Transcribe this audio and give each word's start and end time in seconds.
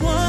one 0.00 0.23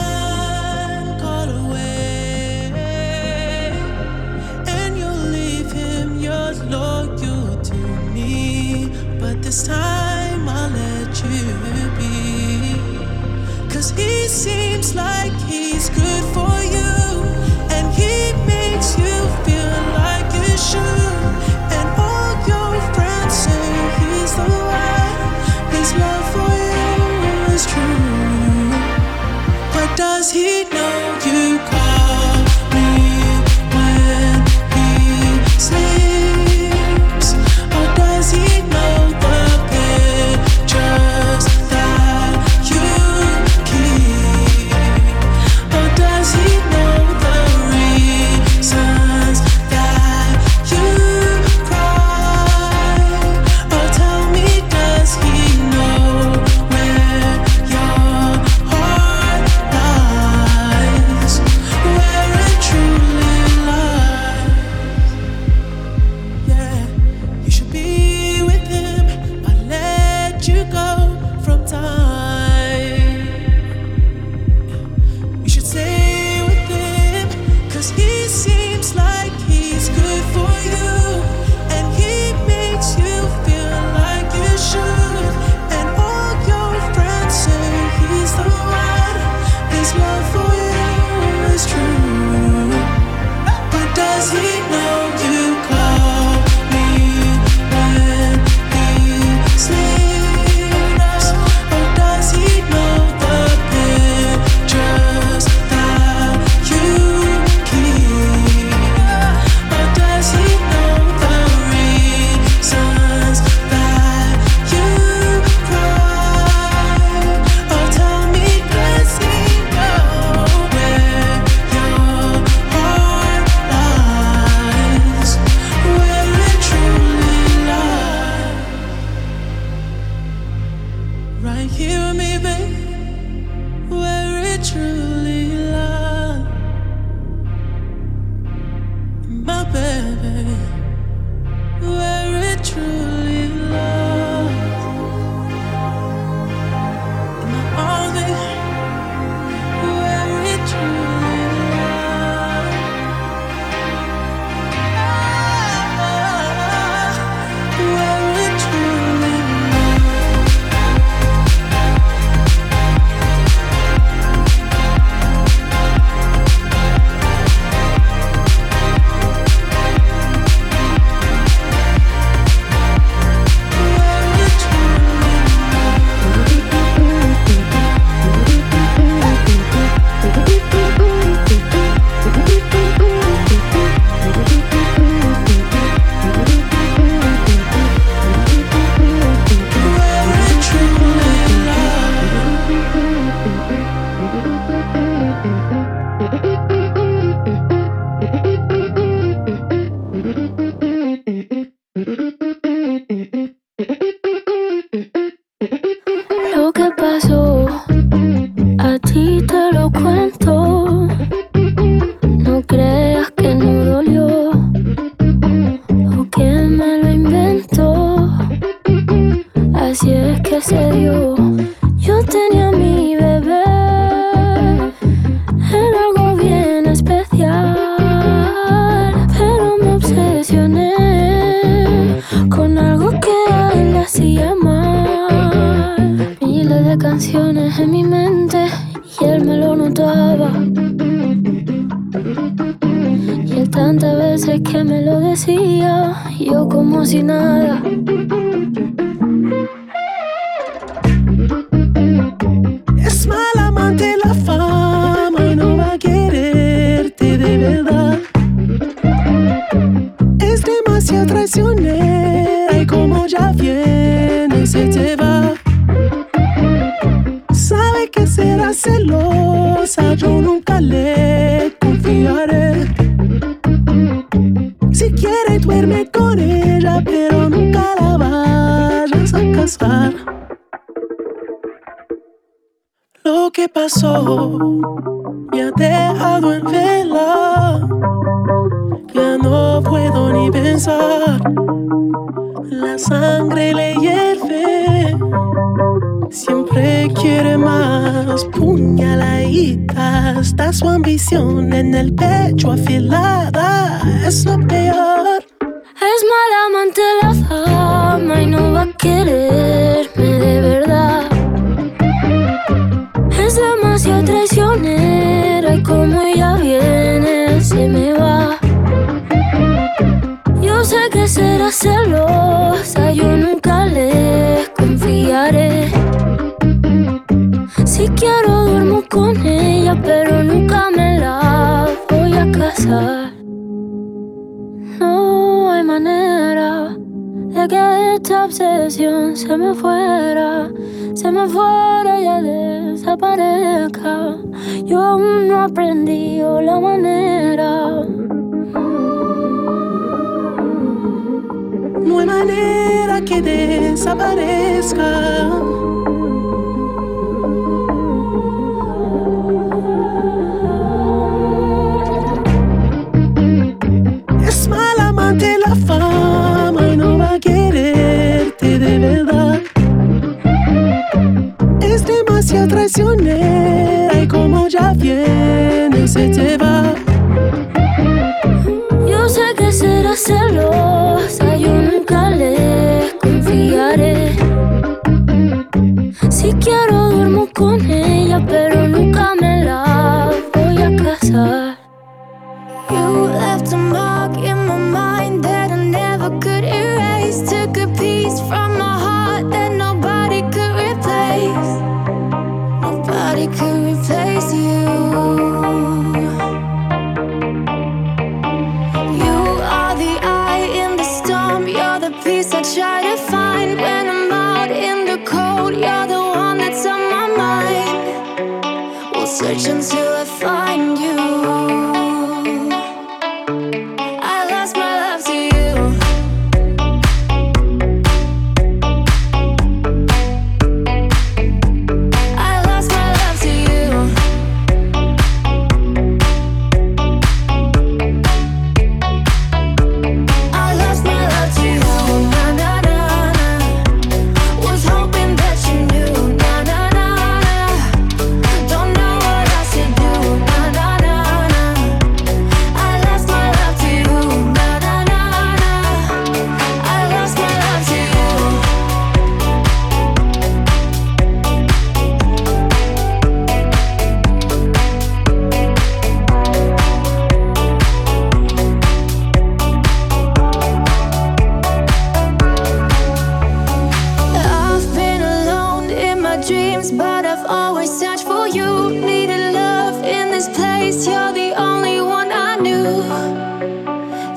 I've 477.37 477.45
always 477.47 477.91
searched 477.91 478.23
for 478.23 478.47
you. 478.47 478.91
Needed 478.91 479.53
love 479.53 480.01
in 480.05 480.31
this 480.31 480.47
place. 480.47 481.05
You're 481.05 481.33
the 481.33 481.53
only 481.61 481.99
one 481.99 482.31
I 482.31 482.55
knew, 482.55 483.03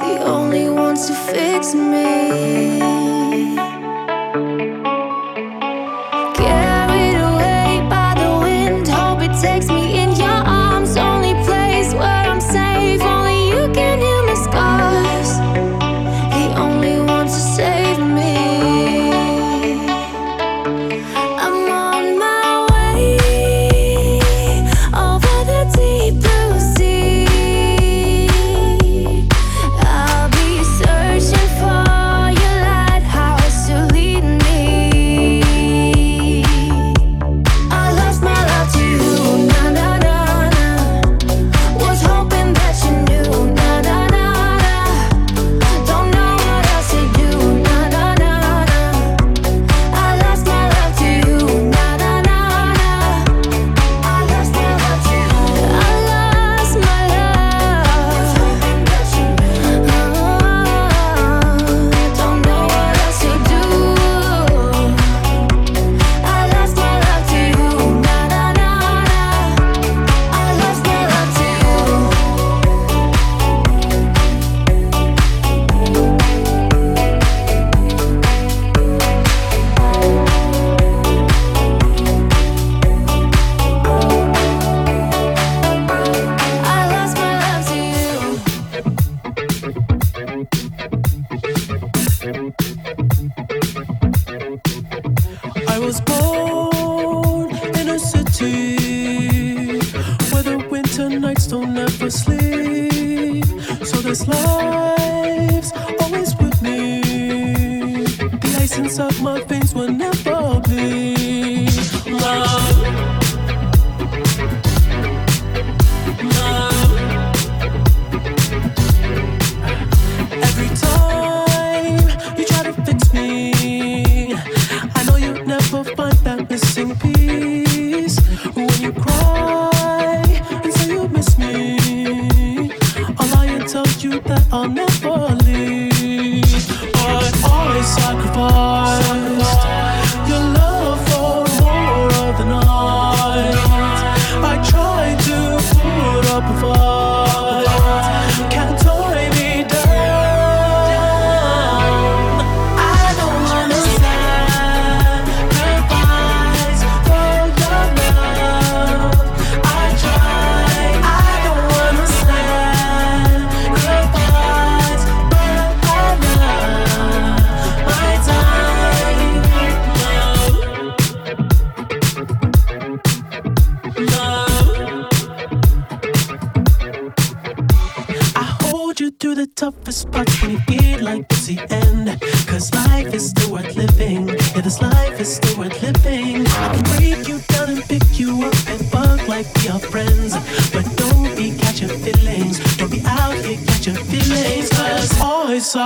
the 0.03 0.21
only 0.25 0.67
to 1.07 1.15
fix 1.15 1.77
me. 1.77 2.78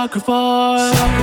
Sacrifice, 0.03 1.22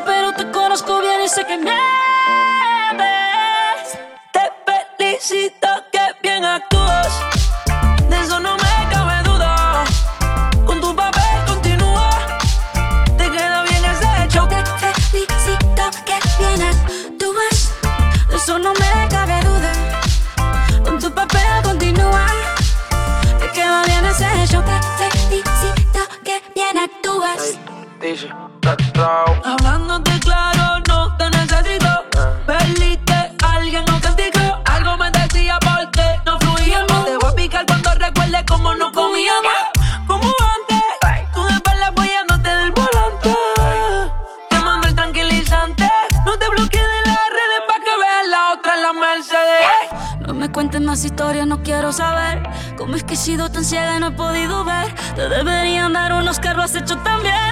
pero 0.00 0.32
te 0.32 0.50
conozco 0.50 1.00
bien 1.00 1.20
y 1.22 1.28
sé 1.28 1.44
que 1.44 1.56
mientes. 1.58 1.76
Te 4.32 4.52
felicito. 4.98 5.71
no 53.72 54.08
he 54.08 54.10
podido 54.10 54.64
ver. 54.64 54.94
Te 55.14 55.28
deberían 55.28 55.94
dar 55.94 56.12
unos 56.12 56.38
carros 56.38 56.64
has 56.64 56.74
hecho 56.74 56.96
también. 56.98 57.51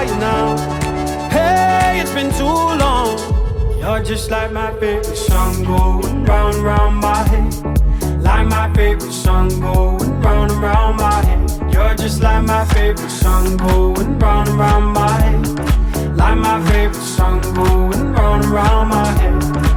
Are 0.00 0.06
you 0.06 0.16
now? 0.16 0.56
Hey, 1.28 2.00
it's 2.00 2.12
been 2.12 2.32
too 2.32 2.44
long. 2.84 3.18
You're 3.78 4.02
just 4.02 4.30
like 4.30 4.50
my 4.50 4.72
favorite 4.80 5.16
song 5.16 5.62
going 5.64 6.24
round 6.24 6.56
round 6.56 6.96
my 6.96 7.22
head. 7.28 8.22
Like 8.22 8.46
my 8.46 8.72
favorite 8.72 9.12
song 9.12 9.48
going 9.60 10.20
round 10.22 10.52
and 10.52 10.62
round 10.62 10.96
my 10.96 11.22
head. 11.26 11.72
You're 11.72 11.94
just 11.96 12.22
like 12.22 12.44
my 12.44 12.64
favorite 12.66 13.10
song 13.10 13.58
going 13.58 14.18
round 14.18 14.48
and 14.48 14.58
round 14.58 14.86
my 14.94 15.20
head. 15.20 16.16
Like 16.16 16.38
my 16.38 16.58
favorite 16.70 16.94
song 17.16 17.42
going 17.54 18.12
round 18.14 18.44
and 18.44 18.52
round 18.52 18.88
my 18.88 19.06
head. 19.20 19.69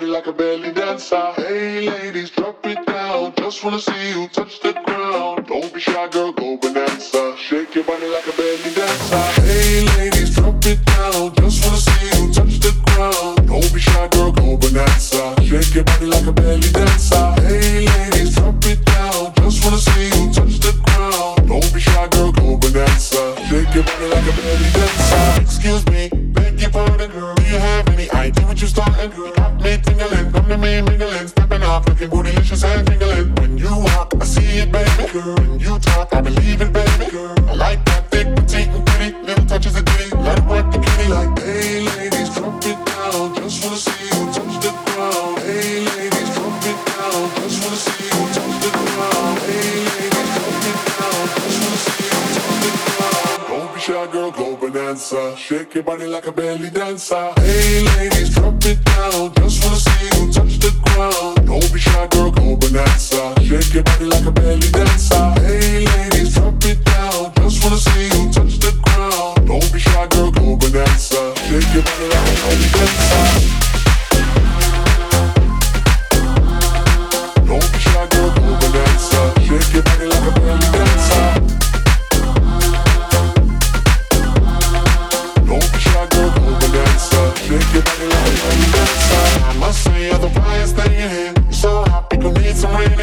body 0.00 0.10
like 0.10 0.26
a 0.26 0.39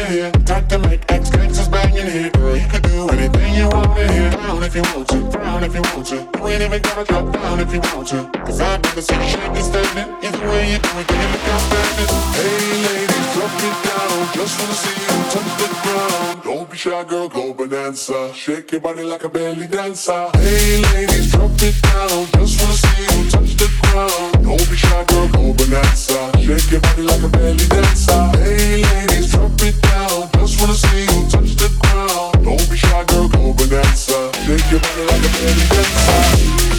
here. 0.08 0.30
Got 0.44 0.72
X 1.08 1.30
gangsters 1.30 1.68
bang 1.68 1.96
in 1.96 2.10
here. 2.10 2.30
Girl, 2.30 2.56
you 2.56 2.68
can 2.68 2.82
do 2.82 3.08
anything 3.10 3.54
you 3.54 3.68
want 3.68 3.98
in. 3.98 4.32
Down 4.32 4.62
if 4.62 4.74
you 4.74 4.82
want 4.82 5.08
to, 5.08 5.18
down 5.30 5.64
if 5.64 5.74
you 5.74 5.82
want 5.82 6.06
to. 6.06 6.16
You 6.16 6.48
ain't 6.48 6.62
even 6.62 6.82
gotta 6.82 7.04
drop 7.04 7.32
down 7.32 7.60
if 7.60 7.72
you 7.72 7.80
want 7.80 8.08
to. 8.08 8.30
Cause 8.46 8.60
I 8.60 8.76
do 8.78 8.90
the 8.94 9.02
same 9.02 9.22
shit 9.28 9.40
that's 9.54 9.66
standing. 9.66 10.08
Either 10.24 10.48
way 10.48 10.72
you 10.72 10.78
do 10.78 10.90
it, 11.00 11.08
then 11.08 11.34
it 11.34 11.42
comes 11.46 11.62
standing. 11.68 12.10
Hey 12.38 12.68
ladies, 12.88 13.28
drop 13.34 13.54
it 13.68 13.76
down. 13.86 14.18
Just 14.34 14.54
wanna 14.60 14.74
see 14.82 14.98
touch 15.32 15.52
the 15.60 15.68
ground. 15.82 16.42
Don't 16.42 16.70
be 16.70 16.76
shy, 16.76 17.04
girl, 17.04 17.28
go 17.28 17.54
Bananza. 17.54 18.34
Shake 18.34 18.72
your 18.72 18.80
body 18.80 19.02
like 19.02 19.24
a 19.24 19.28
belly 19.28 19.66
dancer. 19.66 20.30
Hey 20.34 20.80
ladies, 20.92 21.32
drop 21.32 21.50
it 21.60 21.76
down. 21.82 22.26
Just 22.36 22.60
wanna 22.60 22.74
see 22.82 23.02
you 23.02 23.30
touch 23.30 23.56
the 23.56 23.68
ground. 23.82 24.37
Don't 24.48 24.70
be 24.70 24.76
shy, 24.76 25.04
girl, 25.04 25.28
go 25.28 25.52
Bananza. 25.52 26.32
Shake 26.40 26.70
your 26.70 26.80
body 26.80 27.02
like 27.02 27.22
a 27.22 27.28
belly 27.28 27.66
dancer. 27.68 28.30
Hey, 28.38 28.82
ladies, 28.82 29.34
it 29.34 29.82
down. 29.82 30.30
Just 30.40 30.58
wanna 30.58 30.72
see 30.72 31.02
you 31.02 31.28
touch 31.28 31.54
the 31.56 31.68
ground. 31.82 32.42
Don't 32.42 32.70
be 32.70 32.76
shy, 32.78 33.04
girl, 33.08 33.28
go. 33.28 33.54
Shake 34.46 34.70
your 34.70 34.80
body 34.80 35.04
like 35.04 35.20
a 35.20 35.30
belly 35.36 35.64
dancer. 35.68 36.77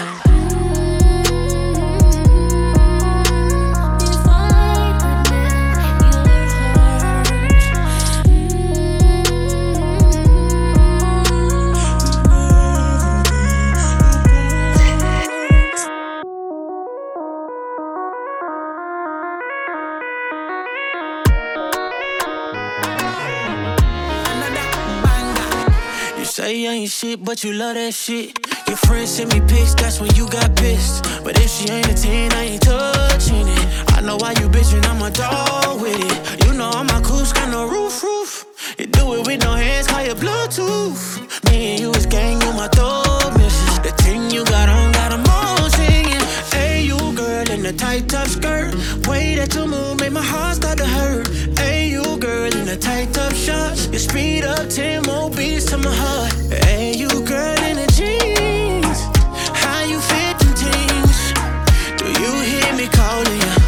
Bye. 0.00 0.29
but 27.16 27.42
you 27.42 27.52
love 27.52 27.74
that 27.74 27.92
shit. 27.92 28.38
Your 28.68 28.76
friends 28.76 29.10
send 29.10 29.32
me 29.32 29.40
pics, 29.40 29.74
that's 29.74 30.00
when 30.00 30.14
you 30.14 30.28
got 30.28 30.54
pissed. 30.56 31.04
But 31.24 31.36
if 31.38 31.50
she 31.50 31.68
ain't 31.70 31.88
a 31.88 31.94
10, 31.94 32.32
I 32.32 32.42
ain't 32.44 32.62
touching 32.62 33.48
it. 33.48 33.66
I 33.96 34.00
know 34.00 34.16
why 34.16 34.30
you 34.32 34.48
bitchin', 34.48 34.84
I'm 34.86 35.02
a 35.02 35.10
dog 35.10 35.80
with 35.80 35.98
it. 35.98 36.44
You 36.44 36.52
know 36.54 36.70
all 36.70 36.84
my 36.84 37.00
a 37.00 37.32
got 37.32 37.48
no 37.50 37.66
roof, 37.66 38.02
roof. 38.02 38.44
You 38.78 38.86
do 38.86 39.14
it 39.14 39.26
with 39.26 39.42
no 39.42 39.52
hands, 39.54 39.88
call 39.88 40.04
your 40.04 40.14
Bluetooth. 40.14 41.50
Me 41.50 41.72
and 41.72 41.80
you 41.80 41.90
is 41.92 42.06
gang, 42.06 42.40
you 42.40 42.52
my 42.52 42.68
thug 42.68 43.36
missus. 43.38 43.78
The 43.80 43.92
thing 44.02 44.30
you 44.30 44.44
got 44.44 44.68
on, 44.68 44.92
got 44.92 45.12
a 45.12 45.29
Hey, 46.80 46.86
you 46.86 47.12
girl 47.14 47.50
in 47.50 47.66
a 47.66 47.74
tight, 47.74 48.08
tough 48.08 48.28
skirt. 48.28 48.72
Way 49.06 49.34
that 49.34 49.54
you 49.54 49.66
move 49.66 50.00
made 50.00 50.12
my 50.12 50.22
heart 50.22 50.56
start 50.56 50.78
to 50.78 50.86
hurt. 50.86 51.28
Hey, 51.58 51.90
you 51.90 52.16
girl 52.16 52.50
in 52.56 52.66
a 52.68 52.76
tight, 52.76 53.12
tough 53.12 53.36
shot. 53.36 53.76
You 53.92 53.98
speed 53.98 54.44
up 54.44 54.70
10 54.70 55.02
more 55.02 55.28
beats 55.28 55.66
to 55.66 55.76
my 55.76 55.94
heart. 55.94 56.32
Hey, 56.64 56.94
you 56.96 57.08
girl 57.26 57.62
in 57.68 57.76
a 57.76 57.86
jeans. 57.88 58.98
How 59.62 59.84
you 59.84 60.00
fit 60.00 60.38
them 60.38 60.54
things? 60.56 61.34
Do 62.00 62.06
you 62.18 62.32
hear 62.48 62.72
me 62.74 62.88
calling 62.88 63.40
you? 63.42 63.59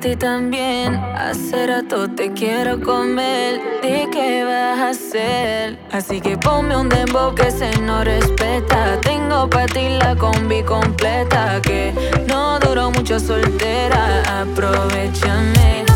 ti 0.00 0.16
también. 0.16 0.94
Hace 0.94 1.66
rato 1.66 2.08
te 2.08 2.32
quiero 2.32 2.80
comer. 2.80 3.60
¿De 3.82 4.08
qué 4.12 4.44
vas 4.44 4.78
a 4.78 4.88
hacer? 4.90 5.78
Así 5.90 6.20
que 6.20 6.36
ponme 6.36 6.76
un 6.76 6.88
dembow 6.88 7.34
que 7.34 7.50
se 7.50 7.70
no 7.80 8.04
respeta. 8.04 9.00
Tengo 9.00 9.48
para 9.48 9.66
ti 9.66 9.88
la 9.98 10.14
combi 10.16 10.62
completa. 10.62 11.60
Que 11.62 11.92
no 12.28 12.58
duró 12.60 12.90
mucho 12.90 13.18
soltera. 13.18 14.42
Aprovechame. 14.42 15.87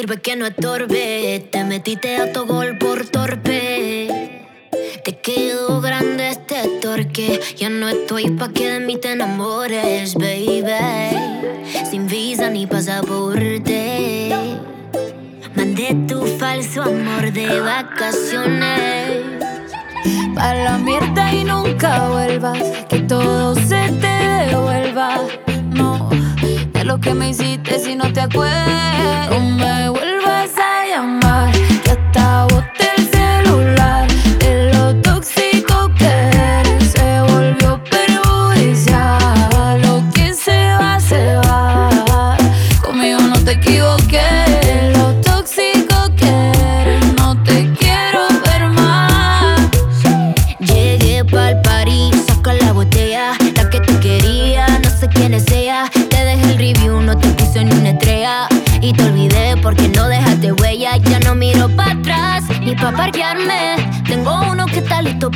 sirve 0.00 0.16
que 0.22 0.34
no 0.34 0.46
estorbe. 0.46 1.46
Te 1.50 1.62
metiste 1.64 2.16
a 2.16 2.32
tu 2.32 2.46
gol 2.46 2.78
por 2.78 3.04
torpe. 3.06 4.46
Te 5.04 5.18
quedó 5.18 5.82
grande 5.82 6.30
este 6.30 6.56
torque. 6.80 7.38
Ya 7.58 7.68
no 7.68 7.86
estoy 7.86 8.30
pa' 8.30 8.48
que 8.48 8.70
de 8.70 8.80
mí 8.80 8.96
te 8.96 9.12
enamores, 9.12 10.14
baby. 10.14 10.62
Sin 11.90 12.06
visa 12.06 12.48
ni 12.48 12.66
pasaporte. 12.66 14.30
Mandé 15.54 15.94
tu 16.08 16.24
falso 16.38 16.82
amor 16.82 17.30
de 17.30 17.60
vacaciones. 17.60 19.18
Pa' 20.34 20.54
la 20.54 20.78
mierda 20.78 21.30
y 21.34 21.44
nunca 21.44 22.08
vuelvas. 22.08 22.62
Que 22.88 23.00
todo 23.00 23.54
se 23.54 23.92
te 24.00 24.16
devuelva. 24.48 25.20
No, 25.74 26.08
de 26.72 26.84
lo 26.84 26.98
que 26.98 27.12
me 27.12 27.28
hiciste 27.28 27.78
si 27.78 27.96
no 27.96 28.10
te 28.10 28.20
acuerdas. 28.20 28.80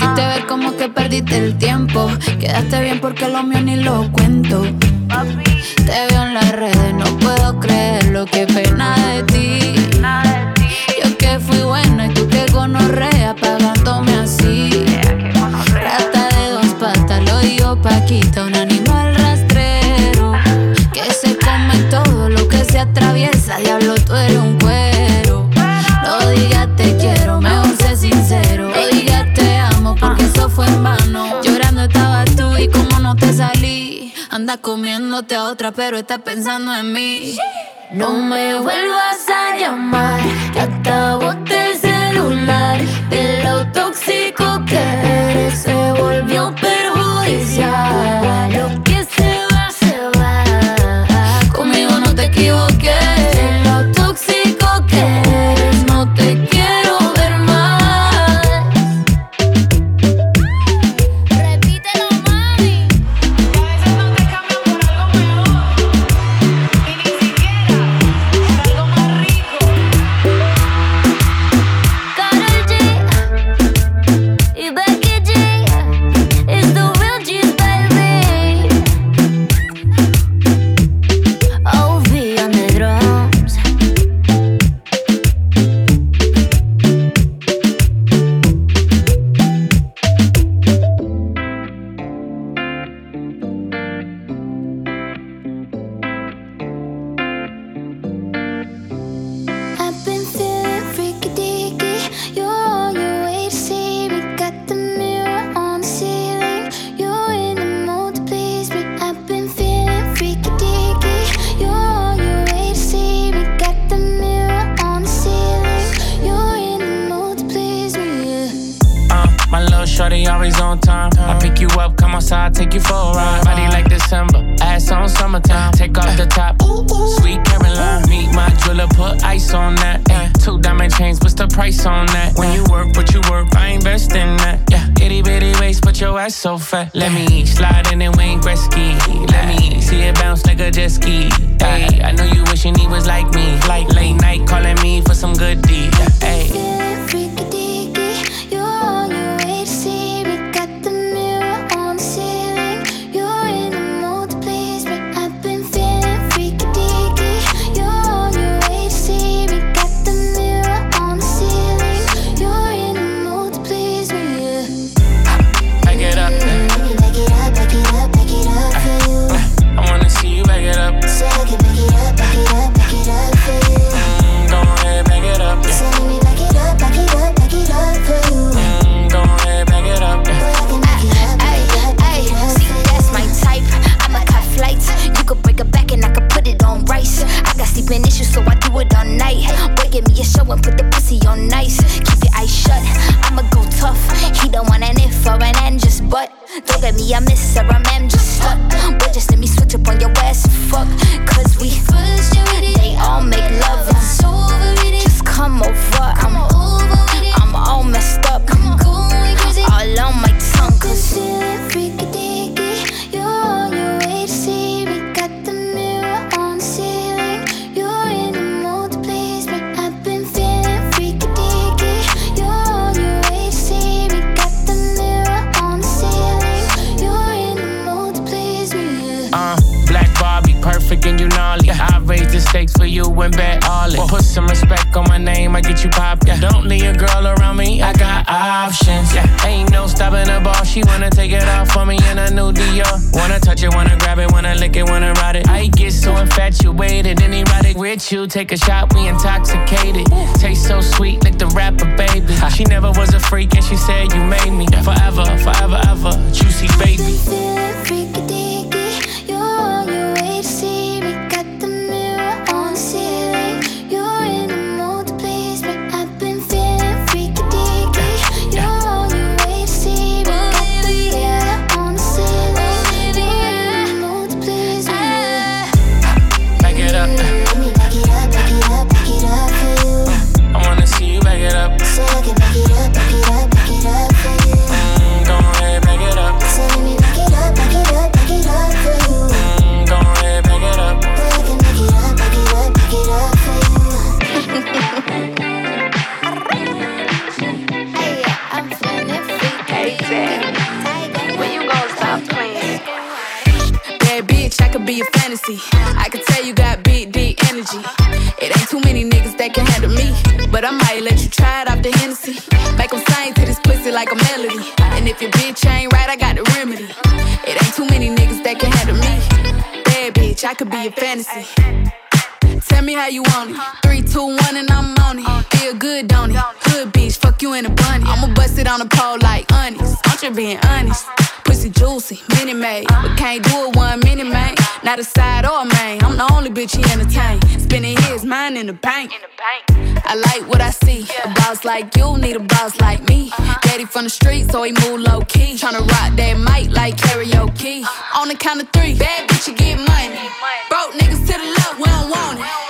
hiciste 0.00 0.26
ver 0.26 0.46
como 0.46 0.76
que 0.76 0.88
perdiste 0.88 1.36
el 1.36 1.58
tiempo. 1.58 2.10
Quedaste 2.38 2.82
bien 2.82 3.00
porque 3.00 3.28
lo 3.28 3.42
mío 3.42 3.60
ni 3.60 3.76
lo 3.76 4.10
cuento. 4.12 4.62
buscándote 35.10 35.34
a 35.34 35.44
otra, 35.44 35.72
pero 35.72 35.98
estás 35.98 36.20
pensando 36.20 36.74
en 36.74 36.92
mí. 36.92 37.36
No 37.92 38.12
me 38.12 38.54
vuelvas 38.54 39.28
a 39.28 39.56
llamar, 39.56 40.20
que 40.52 40.60
acabo 40.60 41.32
el 41.32 41.76
celular 41.76 42.80
de 43.10 43.42
lo 43.42 43.66
tóxico 43.72 44.64
que 44.66 44.78
eres. 44.78 45.79
I 320.44 320.54
could 320.54 320.70
be 320.70 320.86
a 320.86 320.90
fantasy. 320.90 321.44
Tell 322.68 322.82
me 322.82 322.94
how 322.94 323.08
you 323.08 323.22
want 323.22 323.50
it. 323.50 323.56
Three, 323.82 324.02
two, 324.02 324.24
one, 324.24 324.56
and 324.56 324.70
I'm 324.70 324.96
on 324.98 325.18
it. 325.18 325.24
Uh. 325.26 325.42
Feel 325.42 325.74
good, 325.74 326.08
don't 326.08 326.30
it? 326.30 326.36
Hood 326.36 326.92
bitch, 326.92 327.18
fuck 327.18 327.42
you 327.42 327.52
in 327.54 327.66
a 327.66 327.70
bunny. 327.70 328.04
I'ma 328.06 328.32
bust 328.34 328.58
it 328.58 328.66
on 328.66 328.80
the 328.80 328.86
pole 328.86 329.18
like 329.20 329.50
honest. 329.52 329.96
I'm 330.06 330.18
just 330.18 330.34
being 330.34 330.58
honest. 330.64 331.06
Uh-huh. 331.06 331.39
Pussy 331.50 331.68
juicy, 331.70 332.20
mini 332.36 332.54
made. 332.54 332.86
But 332.86 333.16
can't 333.18 333.42
do 333.42 333.66
it 333.66 333.74
one 333.74 333.98
mini 334.04 334.22
man. 334.22 334.54
Not 334.84 335.00
a 335.00 335.04
side 335.04 335.44
or 335.44 335.62
a 335.62 335.64
main. 335.64 336.00
I'm 336.04 336.16
the 336.16 336.32
only 336.32 336.48
bitch 336.48 336.76
he 336.76 336.84
entertain. 336.92 337.42
Spending 337.58 337.96
his 338.02 338.24
mind 338.24 338.56
in 338.56 338.68
the 338.68 338.72
bank. 338.72 339.10
I 340.06 340.14
like 340.14 340.48
what 340.48 340.60
I 340.60 340.70
see. 340.70 341.08
A 341.24 341.28
boss 341.34 341.64
like 341.64 341.96
you 341.96 342.16
need 342.18 342.36
a 342.36 342.38
boss 342.38 342.80
like 342.80 343.02
me. 343.08 343.32
Uh-huh. 343.32 343.58
Daddy 343.62 343.84
from 343.84 344.04
the 344.04 344.10
street, 344.10 344.48
so 344.52 344.62
he 344.62 344.70
move 344.70 345.00
low 345.00 345.22
key. 345.22 345.56
Tryna 345.56 345.80
rock 345.80 346.14
that 346.14 346.38
mic 346.38 346.70
like 346.70 346.96
karaoke. 346.96 347.82
Uh-huh. 347.82 348.20
On 348.20 348.28
the 348.28 348.36
count 348.36 348.62
of 348.62 348.68
three, 348.70 348.94
bad 348.94 349.28
bitch, 349.28 349.48
you 349.48 349.54
get 349.56 349.76
money. 349.76 350.30
Broke 350.68 350.92
niggas 350.92 351.26
to 351.26 351.32
the 351.32 351.48
left, 351.58 351.78
we 351.78 351.84
don't 351.86 352.10
want 352.10 352.38
it. 352.38 352.69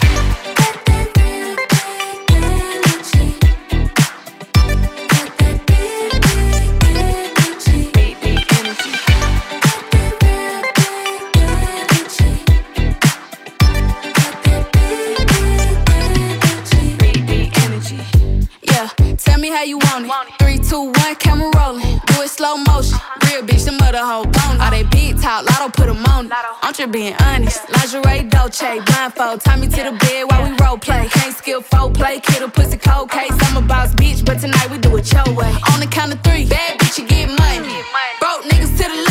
How 19.51 19.63
you 19.63 19.77
want 19.77 20.05
it. 20.05 20.11
Three, 20.39 20.57
two, 20.57 20.91
one, 20.91 21.15
camera 21.15 21.51
rolling. 21.55 21.99
Do 22.07 22.21
it 22.21 22.29
slow 22.29 22.57
motion. 22.57 22.97
Real 23.27 23.43
bitch, 23.43 23.65
the 23.65 23.73
mother 23.73 23.99
hoe 23.99 24.23
bone. 24.23 24.59
All 24.61 24.71
they 24.71 24.83
big 24.83 25.21
talk, 25.21 25.45
lotto 25.45 25.69
put 25.69 25.87
them 25.87 26.05
on 26.05 26.25
it. 26.25 26.31
I'm 26.61 26.73
just 26.73 26.91
being 26.91 27.15
honest. 27.19 27.61
Lingerie, 27.69 28.29
Dolce, 28.29 28.79
blindfold. 28.85 29.41
Tie 29.41 29.57
me 29.57 29.67
to 29.67 29.81
the 29.83 29.93
bed 29.99 30.23
while 30.29 30.43
we 30.49 30.55
role 30.63 30.77
play. 30.77 31.07
Can't 31.09 31.35
skill 31.35 31.61
folk 31.61 31.93
play. 31.93 32.19
Kid 32.19 32.41
a 32.43 32.47
pussy 32.47 32.77
cold 32.77 33.09
case. 33.11 33.31
I'm 33.41 33.57
a 33.57 33.61
boss 33.61 33.93
bitch, 33.93 34.25
but 34.25 34.39
tonight 34.39 34.69
we 34.71 34.77
do 34.77 34.95
it 34.95 35.11
your 35.11 35.27
way. 35.35 35.51
On 35.73 35.79
the 35.79 35.87
count 35.87 36.13
of 36.13 36.21
three, 36.21 36.45
bad 36.45 36.79
bitch, 36.79 36.97
you 36.99 37.07
get 37.07 37.27
money. 37.27 37.75
Broke 38.19 38.43
niggas 38.43 38.77
to 38.77 38.83
the 38.87 38.97
left, 39.05 39.10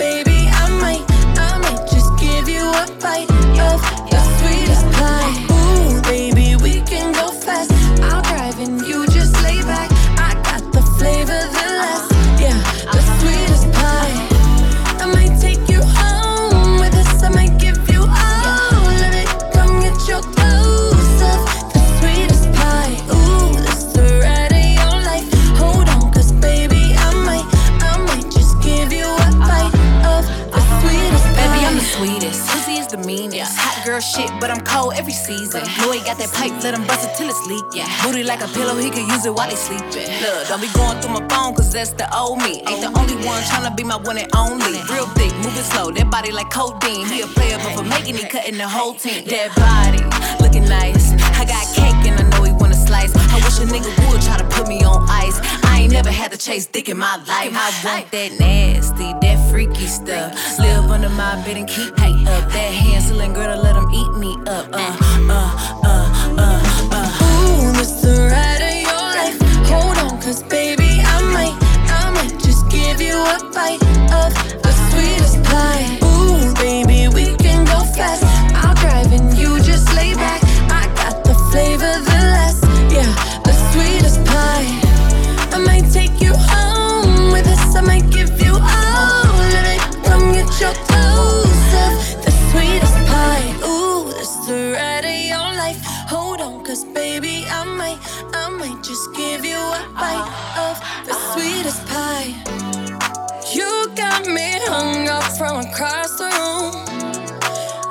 baby, 0.00 0.48
I 0.50 0.68
might 0.80 1.19
the 42.00 42.08
old 42.16 42.38
me. 42.38 42.62
Ain't 42.64 42.80
the 42.80 42.92
only 42.98 43.16
one 43.26 43.42
trying 43.44 43.68
to 43.68 43.74
be 43.76 43.84
my 43.84 43.96
one 43.96 44.16
and 44.16 44.30
only. 44.34 44.80
Real 44.88 45.06
thick, 45.18 45.32
moving 45.44 45.66
slow, 45.72 45.90
that 45.90 46.10
body 46.10 46.32
like 46.32 46.48
codeine. 46.50 47.06
He 47.06 47.20
a 47.20 47.26
player, 47.26 47.58
but 47.58 47.76
for 47.76 47.84
making 47.84 48.16
it, 48.16 48.30
cutting 48.30 48.56
the 48.56 48.68
whole 48.68 48.94
team. 48.94 49.24
That 49.26 49.52
body 49.60 50.02
looking 50.42 50.64
nice. 50.64 51.12
I 51.36 51.44
got 51.44 51.64
cake 51.76 52.00
and 52.08 52.16
I 52.20 52.24
know 52.30 52.44
he 52.44 52.52
wanna 52.52 52.74
slice. 52.74 53.12
I 53.14 53.36
wish 53.44 53.60
a 53.60 53.66
nigga 53.68 53.90
would 54.08 54.22
try 54.22 54.38
to 54.38 54.48
put 54.56 54.68
me 54.68 54.82
on 54.84 55.04
ice. 55.08 55.38
I 55.64 55.80
ain't 55.82 55.92
never 55.92 56.10
had 56.10 56.32
to 56.32 56.38
chase 56.38 56.66
dick 56.66 56.88
in 56.88 56.96
my 56.96 57.16
life. 57.28 57.52
I 57.52 57.68
want 57.84 58.10
that 58.10 58.30
nasty, 58.40 59.12
that 59.20 59.38
freaky 59.50 59.86
stuff. 59.86 60.32
Live 60.58 60.90
under 60.90 61.10
my 61.10 61.36
bed 61.44 61.56
and 61.58 61.68
keep 61.68 61.92
me 61.98 62.24
up. 62.26 62.44
That 62.52 62.72
Hansel 62.72 63.20
and 63.20 63.34
Gretel, 63.34 63.62
let 63.62 63.74
them 63.74 63.88
eat 63.92 64.12
me 64.16 64.32
up. 64.46 64.66
Uh, 64.72 64.96
uh, 65.28 65.82
uh, 65.84 66.38
uh, 66.38 66.88
uh. 66.92 67.68
Ooh, 67.68 67.72
this 67.76 68.00
the 68.00 68.30
cause 70.30 70.42
baby, 70.44 71.02
I 71.02 71.20
might, 71.34 71.56
I 71.90 72.10
might 72.10 72.38
just 72.38 72.68
give 72.70 73.00
you 73.00 73.16
a 73.16 73.38
bite 73.52 73.82
of 74.14 74.30
the 74.62 74.72
sweetest 74.88 75.42
pie. 75.42 75.98
Ooh, 76.04 76.54
baby, 76.54 77.08
we 77.12 77.36
can 77.36 77.64
go 77.64 77.80
fast. 77.96 78.22
I'll 78.54 78.76
drive 78.76 79.12
and 79.12 79.36
you 79.36 79.60
just 79.60 79.92
lay 79.96 80.14
back. 80.14 80.39
Across 105.72 106.18
the 106.18 106.24
room. 106.24 106.74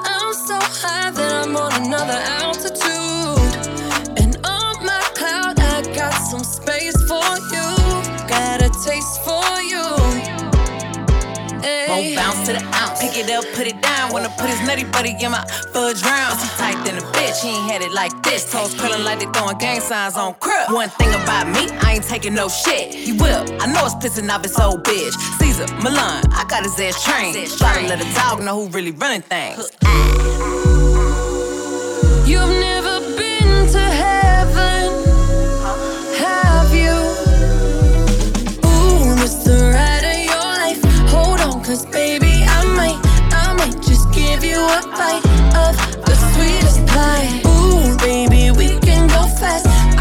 I'm 0.03 0.33
so 0.33 0.59
high 0.59 1.11
that 1.11 1.31
I'm 1.47 1.55
on 1.55 1.71
another 1.85 2.19
altitude. 2.43 3.39
And 4.19 4.35
on 4.45 4.75
my 4.83 5.03
cloud, 5.15 5.59
I 5.59 5.81
got 5.95 6.13
some 6.31 6.43
space 6.43 6.97
for 7.07 7.29
you. 7.53 7.67
Got 8.27 8.61
a 8.67 8.69
taste 8.83 9.23
for 9.23 9.47
you. 9.63 9.85
Won't 11.89 12.15
bounce 12.15 12.45
to 12.47 12.53
the 12.53 12.63
ounce. 12.75 12.99
Pick 12.99 13.17
it 13.17 13.31
up, 13.31 13.45
put 13.55 13.65
it 13.65 13.81
down. 13.81 14.11
Wanna 14.11 14.29
put 14.37 14.49
his 14.49 14.61
nutty 14.67 14.83
buddy 14.83 15.15
in 15.19 15.31
my 15.31 15.43
fudge 15.73 16.03
round. 16.03 16.37
He 16.39 16.47
tight 16.59 16.79
than 16.85 16.97
a 16.97 17.05
bitch, 17.15 17.41
he 17.41 17.49
ain't 17.49 17.71
had 17.71 17.81
it 17.81 17.93
like 17.93 18.13
this. 18.23 18.51
Toes 18.51 18.75
curling 18.75 19.03
like 19.03 19.19
they 19.19 19.25
throwing 19.31 19.57
gang 19.57 19.79
signs 19.79 20.17
on 20.17 20.35
crib. 20.35 20.69
One 20.71 20.89
thing 20.89 21.13
about 21.15 21.47
me, 21.47 21.71
I 21.81 21.95
ain't 21.95 22.03
taking 22.03 22.33
no 22.33 22.49
shit. 22.49 22.93
He 22.93 23.13
will, 23.13 23.43
I 23.61 23.65
know 23.71 23.85
it's 23.87 23.95
pissing 23.95 24.29
off 24.29 24.43
his 24.43 24.59
old 24.59 24.83
bitch. 24.83 25.15
Cesar, 25.59 25.75
Millan, 25.83 26.23
I 26.31 26.45
got 26.47 26.63
his 26.63 26.79
ass 26.79 27.03
trained. 27.03 27.35
Try 27.57 27.81
to 27.81 27.87
let 27.87 27.99
a 27.99 28.13
dog 28.15 28.41
know 28.43 28.65
who 28.65 28.69
really 28.69 28.91
running 28.91 29.21
things. 29.21 29.69
You've 32.25 32.55
never 32.61 32.99
been 33.17 33.67
to 33.67 33.79
heaven, 33.79 34.87
have 36.17 36.73
you? 36.73 36.95
Ooh, 38.69 39.15
this 39.15 39.43
the 39.43 39.71
ride 39.73 40.05
of 40.05 40.19
your 40.31 40.45
life. 40.61 40.81
Hold 41.09 41.41
on, 41.41 41.63
cause 41.63 41.85
baby, 41.87 42.43
I 42.47 42.63
might, 42.75 42.99
I 43.33 43.53
might 43.57 43.81
just 43.83 44.11
give 44.13 44.43
you 44.43 44.59
a 44.59 44.81
bite 44.95 45.25
of 45.57 45.75
the 46.05 46.15
sweetest 46.33 46.85
pie. 46.87 47.41
Ooh, 47.47 47.97
baby, 47.97 48.51
we 48.51 48.79
can 48.79 49.07
go 49.09 49.27
fast. 49.37 49.98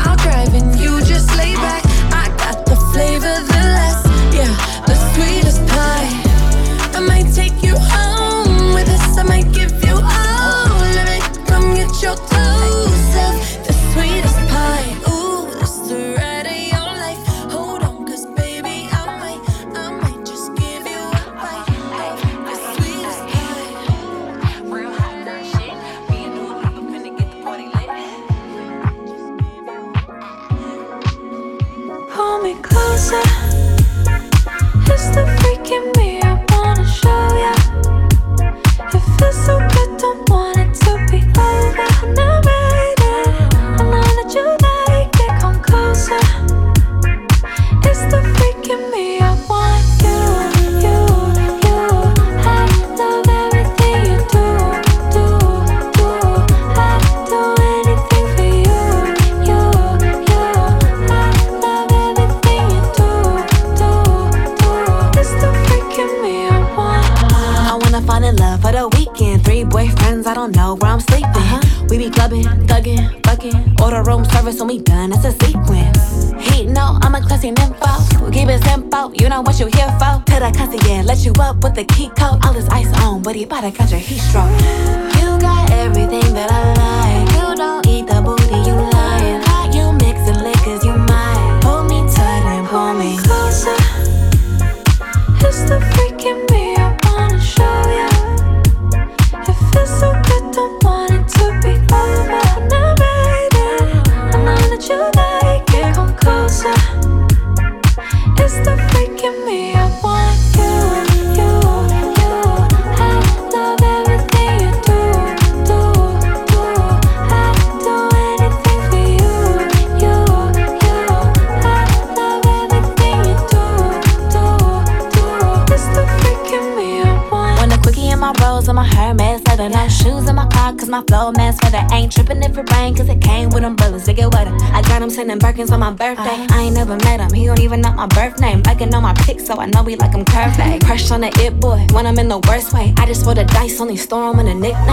On 141.11 141.21
the 141.23 141.29
it 141.41 141.59
boy, 141.61 141.87
when 141.93 142.07
I'm 142.07 142.19
in 142.19 142.29
the 142.29 142.39
worst 142.49 142.73
way. 142.73 142.93
I 142.97 143.07
just 143.07 143.25
roll 143.25 143.35
the 143.35 143.45
dice, 143.45 143.81
only 143.81 143.97
store 143.97 144.31
him 144.33 144.41
in 144.41 144.47
the 144.47 144.55
nicknames. 144.55 144.88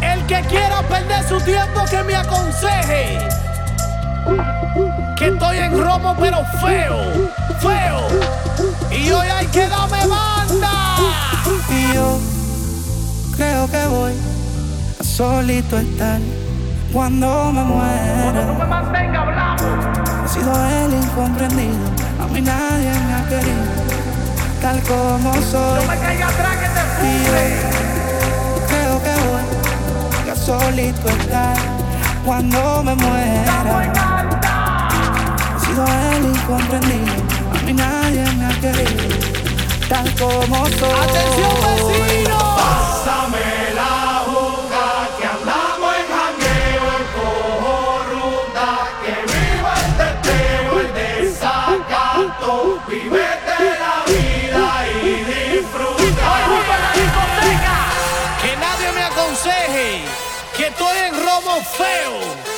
El 0.00 0.26
que 0.26 0.40
quiera 0.48 0.82
perder 0.82 1.22
su 1.28 1.40
tiempo 1.42 1.84
que 1.88 2.02
me 2.02 2.16
aconseje. 2.16 3.18
Que 5.16 5.28
estoy 5.28 5.58
en 5.58 5.78
romo 5.78 6.16
pero 6.18 6.44
feo, 6.60 7.30
feo. 7.60 8.08
Y 8.90 9.10
hoy 9.12 9.28
hay 9.28 9.46
que 9.46 9.68
darme 9.68 10.04
banda. 10.06 10.96
Y 11.70 11.94
yo 11.94 12.18
creo 13.36 13.70
que 13.70 13.86
voy 13.86 14.12
a 15.00 15.04
solito 15.04 15.78
estar 15.78 16.18
cuando 16.92 17.52
me 17.52 17.62
muera. 17.62 18.32
Cuando 18.32 18.44
no 18.44 18.54
me 18.58 18.64
mantenga 18.64 19.22
hablando. 19.22 20.24
He 20.24 20.28
sido 20.28 20.52
el 20.66 20.94
incomprendido, 20.94 21.86
a 22.20 22.26
mí 22.26 22.40
nadie 22.40 22.90
me 22.90 23.14
ha 23.14 23.28
querido, 23.28 23.64
tal 24.60 24.82
como 24.82 25.32
soy. 25.34 25.84
No 25.84 25.92
me 25.92 25.98
caiga 25.98 26.28
atrás 26.28 26.56
que 26.56 26.68
te 26.68 26.80
puse 26.98 27.77
solito 30.48 31.08
estar 31.10 31.56
cuando 32.24 32.82
me 32.82 32.94
muera. 32.94 33.56
He 35.54 35.58
sido 35.60 35.84
el 35.84 36.24
incomprendido, 36.24 37.12
a 37.52 37.56
mí 37.66 37.72
nadie 37.74 38.24
me 38.38 38.46
ha 38.46 38.54
querido, 38.58 39.16
tal 39.90 40.08
como 40.14 40.66
soy. 40.78 41.00
¡Atención, 41.04 41.54
vecino! 41.66 42.38
Pásame 42.56 43.48
la 43.80 43.96
boca 44.32 44.84
que 45.18 45.26
andamos 45.36 45.90
en 46.00 46.06
jangueo, 46.16 46.84
el 46.96 47.06
cojo 47.16 47.76
ruta, 48.14 48.68
que 49.04 49.14
viva 49.32 49.72
el 49.84 49.90
teteo, 50.00 50.72
el 50.80 50.90
desacato, 50.94 52.52
vivete 52.88 53.58
la 53.84 53.96
vida 54.08 54.66
y 55.02 55.04
disfruta. 55.30 56.22
¡Ay, 56.32 56.42
la 56.84 56.90
discoteca! 56.98 57.76
¡Que 58.40 58.50
nadie 58.56 58.88
me 58.96 59.02
aconseje! 59.10 60.27
estoy 60.68 60.98
en 60.98 61.14
robo 61.14 61.62
feo. 61.62 62.57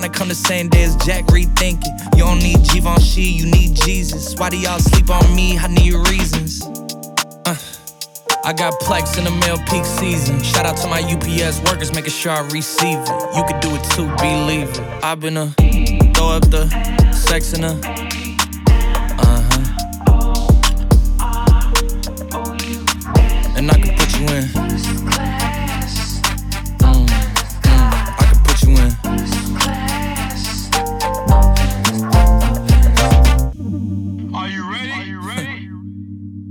Tryna 0.00 0.14
come 0.14 0.28
the 0.28 0.34
same 0.34 0.70
day 0.70 0.84
as 0.84 0.96
Jack 0.96 1.26
rethinking. 1.26 2.16
You 2.16 2.24
don't 2.24 2.38
need 2.38 2.64
Givenchy, 2.72 3.20
you 3.20 3.44
need 3.44 3.76
Jesus. 3.76 4.34
Why 4.34 4.48
do 4.48 4.56
y'all 4.56 4.78
sleep 4.78 5.10
on 5.10 5.34
me? 5.34 5.58
I 5.58 5.66
need 5.66 5.92
reasons. 6.08 6.62
Uh, 7.44 7.54
I 8.42 8.54
got 8.54 8.72
plex 8.80 9.18
in 9.18 9.24
the 9.24 9.30
mail 9.30 9.58
peak 9.68 9.84
season. 9.84 10.42
Shout 10.42 10.64
out 10.64 10.78
to 10.78 10.88
my 10.88 11.02
UPS 11.02 11.60
workers, 11.70 11.92
making 11.92 12.12
sure 12.12 12.32
I 12.32 12.40
receive 12.48 12.96
it. 12.98 13.36
You 13.36 13.44
could 13.44 13.60
do 13.60 13.68
it 13.74 13.84
too, 13.90 14.06
believe 14.16 14.70
it. 14.70 15.04
I've 15.04 15.20
been 15.20 15.36
a 15.36 15.48
throw 16.14 16.28
up 16.28 16.48
the 16.48 16.66
sex 17.12 17.52
in 17.52 17.64
a 17.64 18.09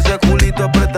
ese 0.00 0.18
culito 0.18 0.64
apretadito 0.64 0.89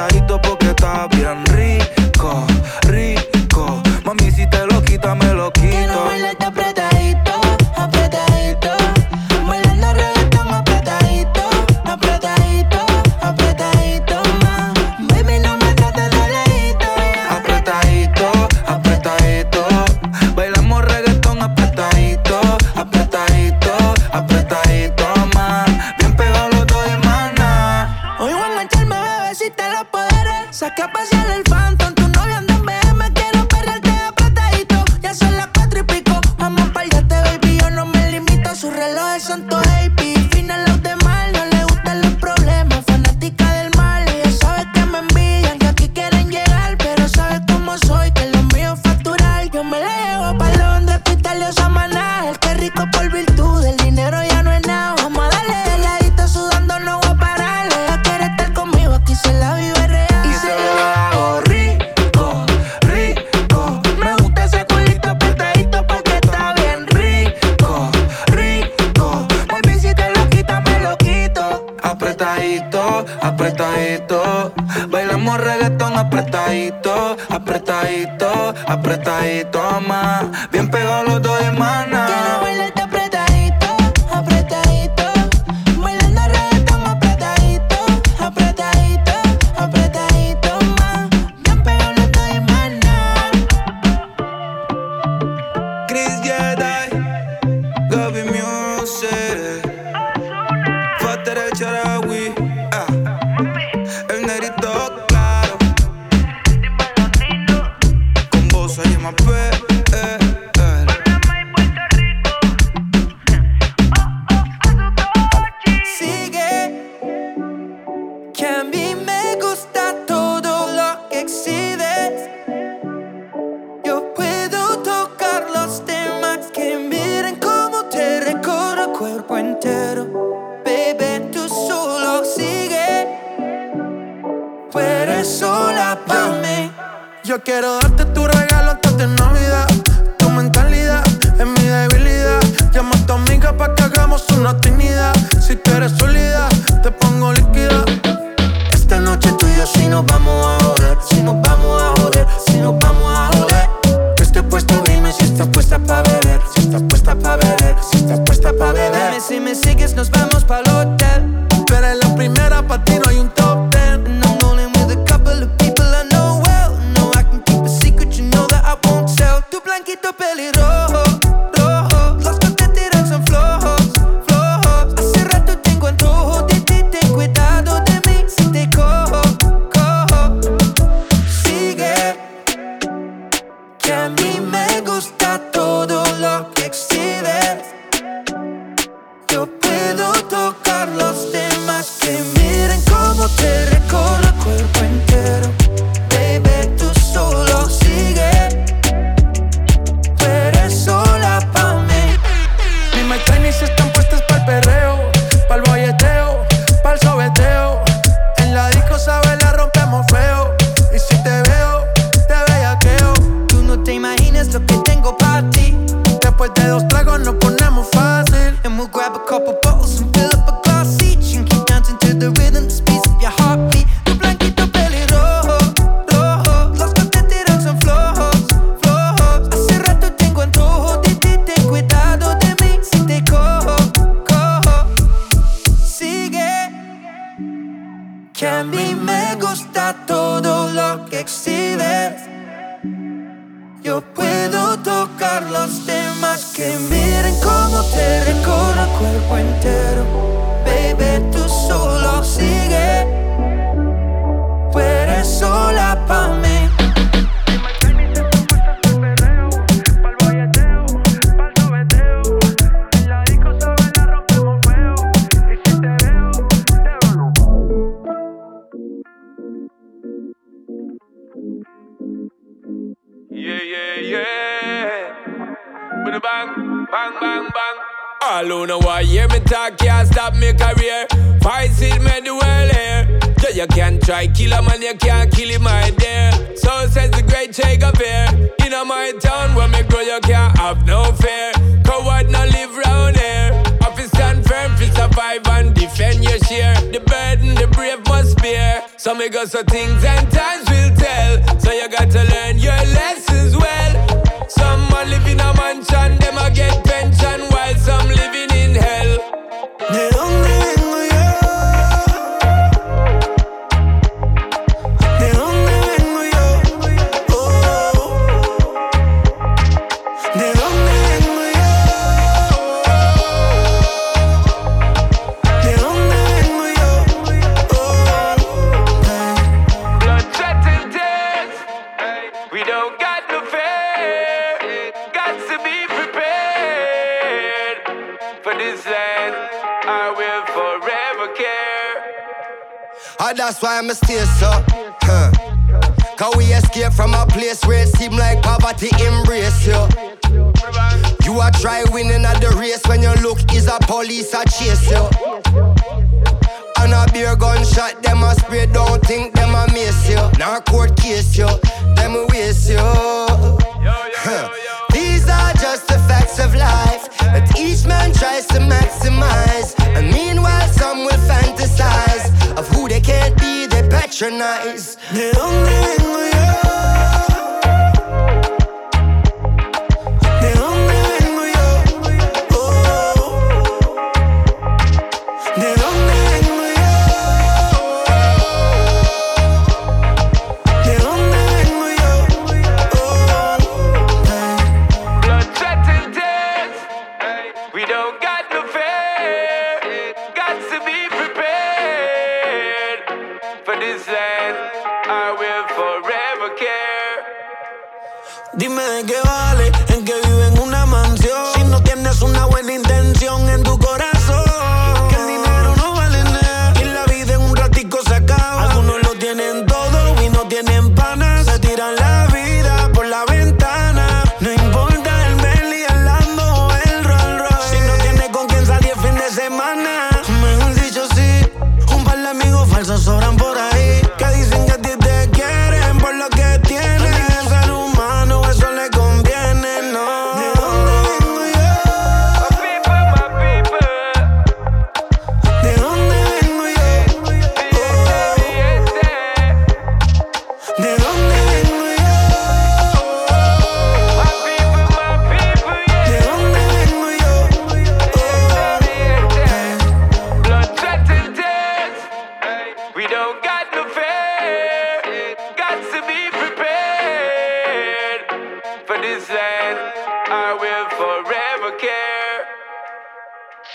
I 470.35 470.55
will 470.57 470.89
forever 470.97 471.77
care. 471.77 472.41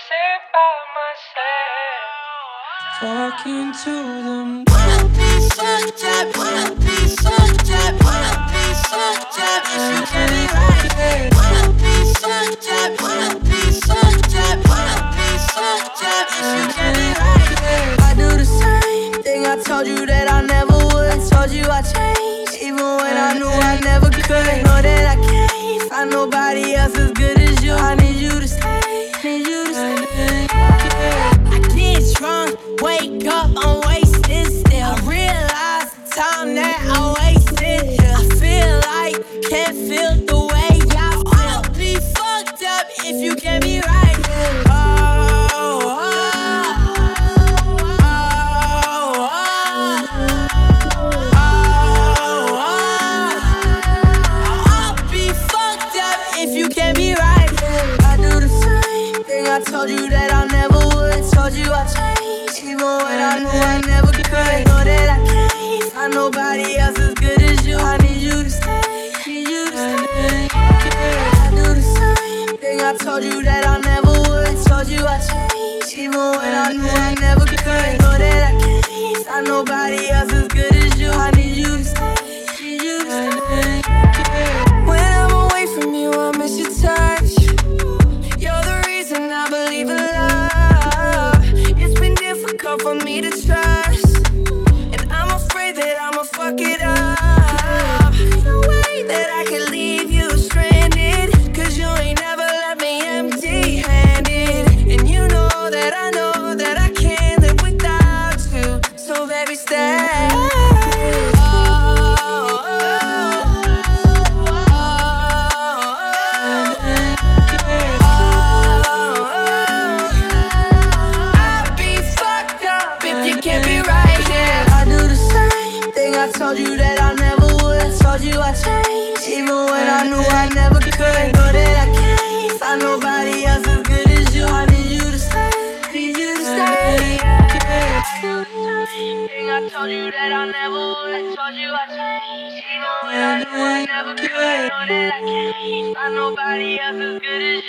Sit 0.09 0.41
by 0.49 0.73
myself, 0.97 2.97
talking 2.97 3.69
to 3.85 3.93
them. 4.25 4.65
Wanna 4.65 5.05
be 5.13 5.37
such 5.53 6.01
a, 6.01 6.33
wanna 6.33 6.73
be 6.81 6.97
such 7.13 7.69
a, 7.69 7.93
wanna 8.01 8.49
be 8.49 8.65
such 8.89 9.37
a, 9.37 9.49
if 9.69 9.85
you 9.85 10.01
get 10.09 10.33
it 10.33 10.49
right. 10.57 11.29
Wanna 11.37 11.77
be 11.77 11.93
such 12.17 12.65
a, 12.73 12.89
wanna 13.05 13.37
be 13.37 13.61
such 13.69 14.33
a, 14.33 14.57
wanna 14.65 15.13
be 15.13 15.29
such 15.53 16.01
a, 16.09 16.13
if 16.41 16.49
you 16.57 16.65
get 16.73 16.97
it 16.97 17.21
right. 17.21 18.01
I 18.01 18.17
do 18.17 18.33
the 18.33 18.49
same 18.49 19.13
thing 19.21 19.45
I 19.45 19.61
told 19.61 19.85
you 19.85 20.07
that 20.07 20.25
I 20.27 20.41
never 20.41 20.73
would. 20.73 21.05
I 21.05 21.21
told 21.21 21.51
you 21.51 21.69
I 21.69 21.83
changed, 21.83 22.55
even 22.63 22.81
when 22.81 23.15
I 23.15 23.37
knew 23.37 23.45
I 23.45 23.79
never 23.83 24.09
could. 24.09 24.25
Know 24.65 24.81
that 24.81 25.05
I 25.05 25.21
can't 25.21 25.46
find 25.97 26.11
nobody 26.11 26.75
else 26.75 26.95
as 26.95 27.11
good 27.13 27.39
as 27.39 27.63
you. 27.63 27.73
I 27.73 27.95
need 27.95 28.17
you 28.17 28.29
to 28.29 28.47
stay, 28.47 29.09
need 29.23 29.47
you 29.47 29.65
to 29.65 29.73
stay. 29.73 30.47
I 30.51 31.59
get 31.75 32.15
drunk, 32.15 32.59
wake 32.81 33.25
up, 33.25 33.49
I'm 33.55 33.81
wasted 33.87 34.47
still. 34.59 34.91
I 34.91 34.99
realize 35.15 35.89
the 35.93 36.21
time 36.21 36.53
that 36.55 36.77
I 36.85 36.99
wasted. 37.17 37.99
I 37.99 38.23
feel 38.41 38.73
like 38.91 39.17
can't 39.49 39.75
feel 39.89 40.13
the 40.31 40.39
way 40.53 40.73
I 40.95 41.11
feel. 41.15 41.47
I'll 41.49 41.73
be 41.73 41.95
fucked 42.15 42.61
up 42.63 42.85
if 42.99 43.15
you 43.23 43.35
get 43.35 43.63
me 43.63 43.79
right. 43.81 43.96
You, 75.17 76.03
even 76.03 76.13
when 76.13 76.53
I 76.53 76.73
knew 76.73 76.87
I 76.87 77.15
never 77.19 77.45
could. 77.45 77.57
Know 78.01 78.17
that 78.17 78.53
I 78.53 78.61
can't 78.61 79.25
find 79.25 79.47
nobody 79.47 80.09
else 80.09 80.16
else 146.87 147.01
as 147.01 147.19
good 147.21 147.43
as 147.43 147.66